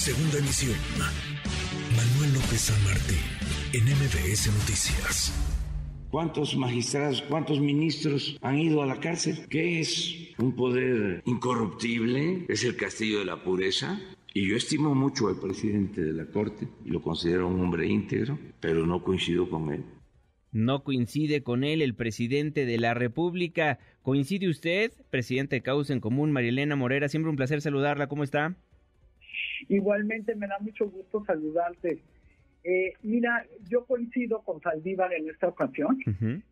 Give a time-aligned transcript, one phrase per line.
[0.00, 0.78] Segunda emisión.
[1.94, 3.18] Manuel López San Martín,
[3.74, 5.30] en MBS Noticias.
[6.10, 9.46] ¿Cuántos magistrados, cuántos ministros han ido a la cárcel?
[9.50, 12.46] ¿Qué es un poder incorruptible?
[12.48, 14.00] ¿Es el castillo de la pureza?
[14.32, 18.38] Y yo estimo mucho al presidente de la Corte y lo considero un hombre íntegro,
[18.58, 19.84] pero no coincido con él.
[20.50, 23.78] No coincide con él el presidente de la República.
[24.00, 27.10] ¿Coincide usted, presidente de Causa en Común, Marielena Morera?
[27.10, 28.06] Siempre un placer saludarla.
[28.06, 28.56] ¿Cómo está?
[29.70, 32.02] Igualmente me da mucho gusto saludarte.
[32.64, 35.96] Eh, mira, yo coincido con Saldívar en esta ocasión.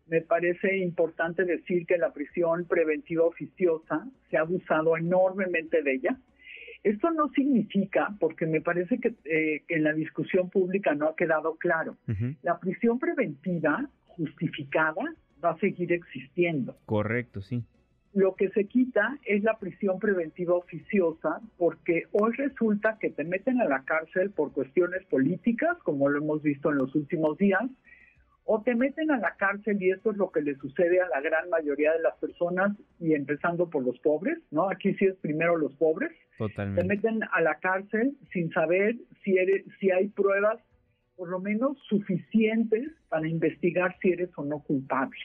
[0.07, 6.17] Me parece importante decir que la prisión preventiva oficiosa se ha abusado enormemente de ella.
[6.81, 11.57] Esto no significa, porque me parece que, eh, en la discusión pública no ha quedado
[11.57, 11.97] claro,
[12.41, 16.77] la prisión preventiva justificada va a seguir existiendo.
[16.85, 17.65] Correcto, sí.
[18.13, 23.61] Lo que se quita es la prisión preventiva oficiosa porque hoy resulta que te meten
[23.61, 27.63] a la cárcel por cuestiones políticas, como lo hemos visto en los últimos días,
[28.51, 31.21] o te meten a la cárcel y esto es lo que le sucede a la
[31.21, 34.71] gran mayoría de las personas y empezando por los pobres, ¿no?
[34.71, 36.11] Aquí sí es primero los pobres.
[36.35, 36.81] Totalmente.
[36.81, 40.57] Te meten a la cárcel sin saber si eres si hay pruebas
[41.15, 45.19] por lo menos suficientes para investigar si eres o no culpable.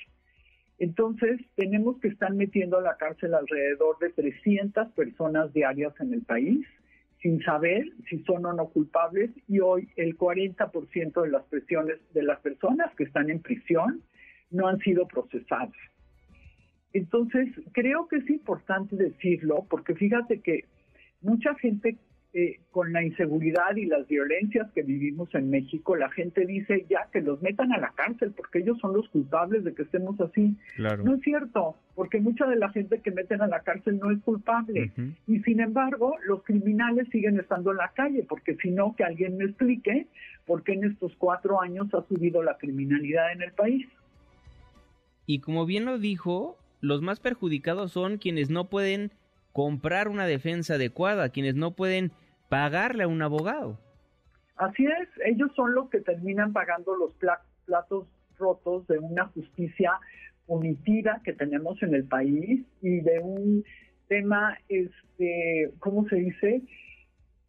[0.79, 6.23] Entonces, tenemos que estar metiendo a la cárcel alrededor de 300 personas diarias en el
[6.23, 6.67] país
[7.23, 12.23] sin saber si son o no culpables y hoy el 40% de las presiones de
[12.23, 14.03] las personas que están en prisión
[14.51, 15.73] no han sido procesadas.
[16.93, 20.65] Entonces, creo que es importante decirlo porque fíjate que
[21.23, 21.97] mucha gente
[22.37, 27.07] eh, con la inseguridad y las violencias que vivimos en México, la gente dice ya
[27.13, 30.57] que los metan a la cárcel porque ellos son los culpables de que estemos así.
[30.77, 34.21] No es cierto, porque mucha de la gente que meten a la cárcel no es
[34.23, 34.91] culpable.
[35.29, 39.37] Y sin embargo, los criminales siguen estando en la calle, porque si no, que alguien
[39.37, 40.09] me explique
[40.45, 43.87] por qué en estos cuatro años ha subido la criminalidad en el país.
[45.25, 49.13] Y como bien lo dijo, los más perjudicados son quienes no pueden
[49.53, 52.11] comprar una defensa adecuada, quienes no pueden
[52.49, 53.79] pagarle a un abogado.
[54.57, 57.13] Así es, ellos son los que terminan pagando los
[57.65, 58.07] platos
[58.39, 59.93] rotos de una justicia
[60.47, 63.65] punitiva que tenemos en el país y de un
[64.09, 66.63] tema, este, ¿cómo se dice?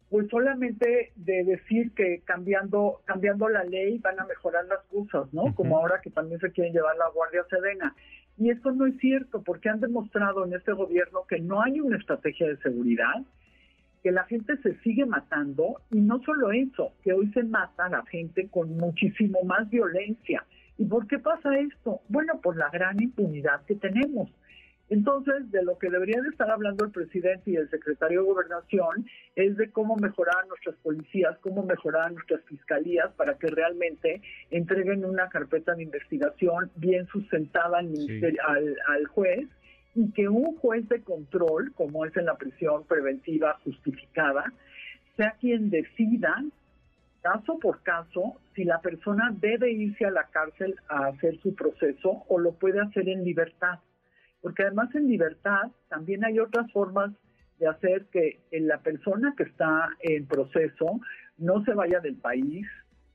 [0.08, 5.54] Pues solamente de decir que cambiando cambiando la ley van a mejorar las cosas, ¿no?
[5.54, 7.94] Como ahora que también se quieren llevar la Guardia Sedena.
[8.38, 11.96] Y esto no es cierto porque han demostrado en este gobierno que no hay una
[11.96, 13.22] estrategia de seguridad,
[14.06, 17.88] que la gente se sigue matando y no solo eso, que hoy se mata a
[17.88, 20.44] la gente con muchísimo más violencia.
[20.78, 22.02] ¿Y por qué pasa esto?
[22.08, 24.30] Bueno, por la gran impunidad que tenemos.
[24.90, 29.08] Entonces, de lo que debería de estar hablando el presidente y el secretario de Gobernación
[29.34, 34.22] es de cómo mejorar nuestras policías, cómo mejorar nuestras fiscalías para que realmente
[34.52, 37.92] entreguen una carpeta de investigación bien sustentada al,
[38.46, 39.48] al, al juez
[39.96, 44.44] y que un juez de control, como es en la prisión preventiva justificada,
[45.16, 46.44] sea quien decida
[47.22, 52.24] caso por caso si la persona debe irse a la cárcel a hacer su proceso
[52.28, 53.80] o lo puede hacer en libertad.
[54.42, 57.10] Porque además en libertad también hay otras formas
[57.58, 61.00] de hacer que la persona que está en proceso
[61.38, 62.66] no se vaya del país,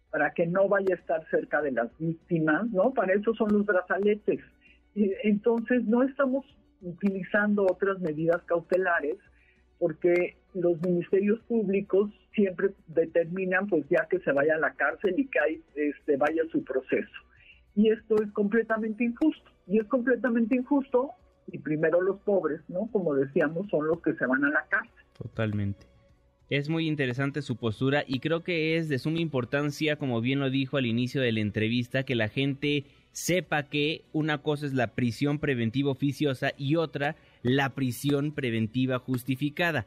[0.09, 2.91] para que no vaya a estar cerca de las víctimas, ¿no?
[2.91, 4.41] Para eso son los brazaletes.
[4.95, 6.45] Entonces no estamos
[6.81, 9.17] utilizando otras medidas cautelares
[9.79, 15.27] porque los ministerios públicos siempre determinan pues ya que se vaya a la cárcel y
[15.27, 17.11] que hay, este, vaya su proceso.
[17.75, 19.49] Y esto es completamente injusto.
[19.67, 21.11] Y es completamente injusto
[21.47, 22.89] y primero los pobres, ¿no?
[22.91, 25.05] Como decíamos, son los que se van a la cárcel.
[25.17, 25.90] Totalmente.
[26.51, 30.49] Es muy interesante su postura y creo que es de suma importancia, como bien lo
[30.49, 34.87] dijo al inicio de la entrevista, que la gente sepa que una cosa es la
[34.87, 39.85] prisión preventiva oficiosa y otra la prisión preventiva justificada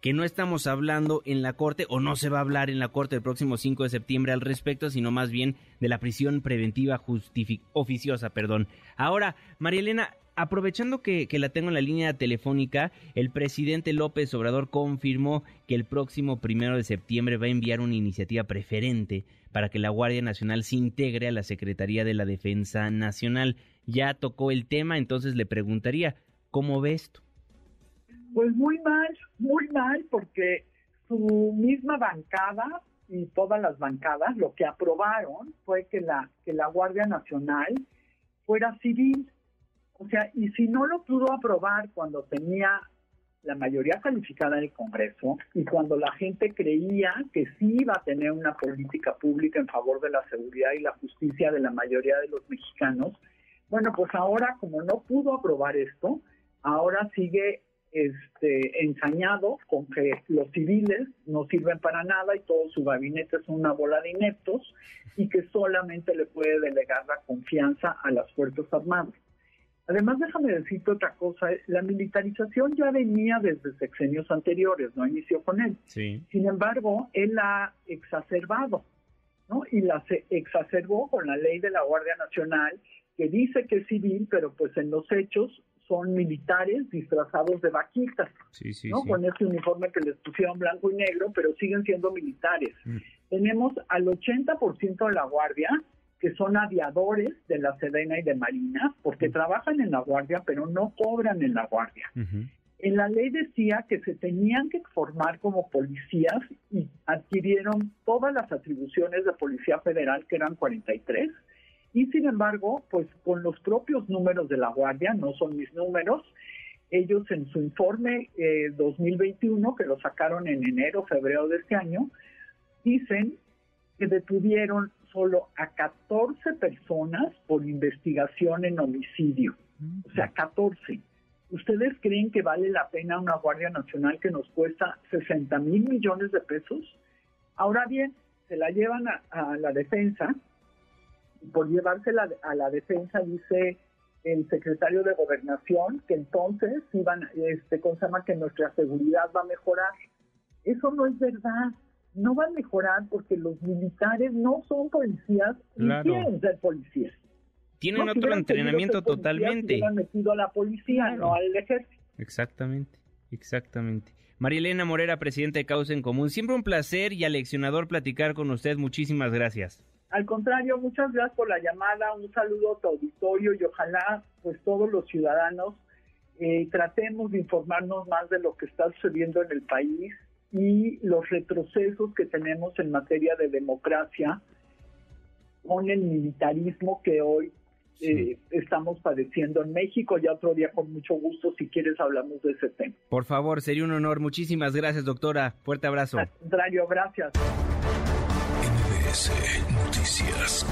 [0.00, 2.88] que no estamos hablando en la Corte o no se va a hablar en la
[2.88, 7.02] Corte el próximo 5 de septiembre al respecto, sino más bien de la prisión preventiva
[7.72, 8.68] oficiosa, perdón.
[8.96, 14.70] Ahora, María Elena, aprovechando que, la tengo en la línea telefónica, el presidente López Obrador
[14.70, 19.78] confirmó que el próximo primero de septiembre va a enviar una iniciativa preferente para que
[19.78, 23.56] la Guardia Nacional se integre a la Secretaría de la Defensa Nacional.
[23.86, 26.16] Ya tocó el tema, entonces le preguntaría,
[26.50, 27.20] ¿cómo ve esto?
[28.32, 30.66] Pues muy mal, muy mal, porque
[31.06, 37.74] su misma bancada y todas las bancadas lo que aprobaron fue que la Guardia Nacional
[38.46, 39.30] fuera civil.
[39.98, 42.80] O sea, y si no lo pudo aprobar cuando tenía
[43.44, 48.32] la mayoría calificada del Congreso y cuando la gente creía que sí iba a tener
[48.32, 52.28] una política pública en favor de la seguridad y la justicia de la mayoría de
[52.28, 53.12] los mexicanos,
[53.68, 56.20] bueno, pues ahora como no pudo aprobar esto,
[56.62, 57.62] ahora sigue
[57.92, 63.48] este, ensañado con que los civiles no sirven para nada y todo su gabinete es
[63.48, 64.74] una bola de ineptos
[65.16, 69.14] y que solamente le puede delegar la confianza a las Fuerzas Armadas.
[69.86, 75.60] Además, déjame decirte otra cosa, la militarización ya venía desde sexenios anteriores, no inició con
[75.60, 75.76] él.
[75.86, 78.84] Sin embargo, él la ha exacerbado,
[79.48, 79.62] ¿no?
[79.70, 82.80] Y la exacerbó con la ley de la Guardia Nacional,
[83.16, 88.30] que dice que es civil, pero pues en los hechos son militares disfrazados de vaquitas,
[88.84, 89.02] ¿no?
[89.02, 92.74] Con ese uniforme que les pusieron blanco y negro, pero siguen siendo militares.
[92.86, 92.96] Mm.
[93.28, 95.68] Tenemos al 80% de la Guardia
[96.24, 100.64] que son aviadores de la Sedena y de Marina, porque trabajan en la Guardia, pero
[100.64, 102.10] no cobran en la Guardia.
[102.78, 106.40] En la ley decía que se tenían que formar como policías
[106.70, 111.28] y adquirieron todas las atribuciones de Policía Federal, que eran 43,
[111.92, 116.22] y sin embargo, pues con los propios números de la Guardia, no son mis números,
[116.90, 118.30] ellos en su informe
[118.78, 122.08] 2021, eh, que lo sacaron en enero, febrero de este año,
[122.82, 123.36] dicen
[123.98, 129.56] que detuvieron solo a 14 personas por investigación en homicidio.
[130.06, 131.00] O sea, 14.
[131.50, 136.32] ¿Ustedes creen que vale la pena una Guardia Nacional que nos cuesta 60 mil millones
[136.32, 136.80] de pesos?
[137.54, 138.12] Ahora bien,
[138.48, 140.34] se la llevan a, la defensa.
[141.52, 143.78] Por llevársela a la defensa, dice
[144.24, 147.96] el secretario de Gobernación, que entonces iban, este, con
[148.26, 149.92] que nuestra seguridad va a mejorar.
[150.64, 151.70] Eso no es verdad
[152.14, 157.12] no va a mejorar porque los militares no son policías ni quieren ser policías.
[157.78, 159.84] Tienen otro entrenamiento totalmente.
[159.84, 162.02] Han metido a la policía, no al ejército.
[162.16, 162.98] Exactamente,
[163.30, 164.14] exactamente.
[164.38, 166.30] María Elena Morera, presidenta de Causa en Común.
[166.30, 168.76] Siempre un placer y aleccionador platicar con usted.
[168.76, 169.82] Muchísimas gracias.
[170.10, 172.14] Al contrario, muchas gracias por la llamada.
[172.14, 175.74] Un saludo a tu auditorio y ojalá pues todos los ciudadanos
[176.38, 180.14] eh, tratemos de informarnos más de lo que está sucediendo en el país
[180.54, 184.40] y los retrocesos que tenemos en materia de democracia
[185.66, 187.52] con el militarismo que hoy
[188.00, 190.16] eh, estamos padeciendo en México.
[190.18, 192.94] Ya otro día, con mucho gusto, si quieres, hablamos de ese tema.
[193.08, 194.20] Por favor, sería un honor.
[194.20, 195.54] Muchísimas gracias, doctora.
[195.62, 196.18] Fuerte abrazo.
[196.18, 197.32] Al contrario, gracias.
[199.72, 200.66] Noticias.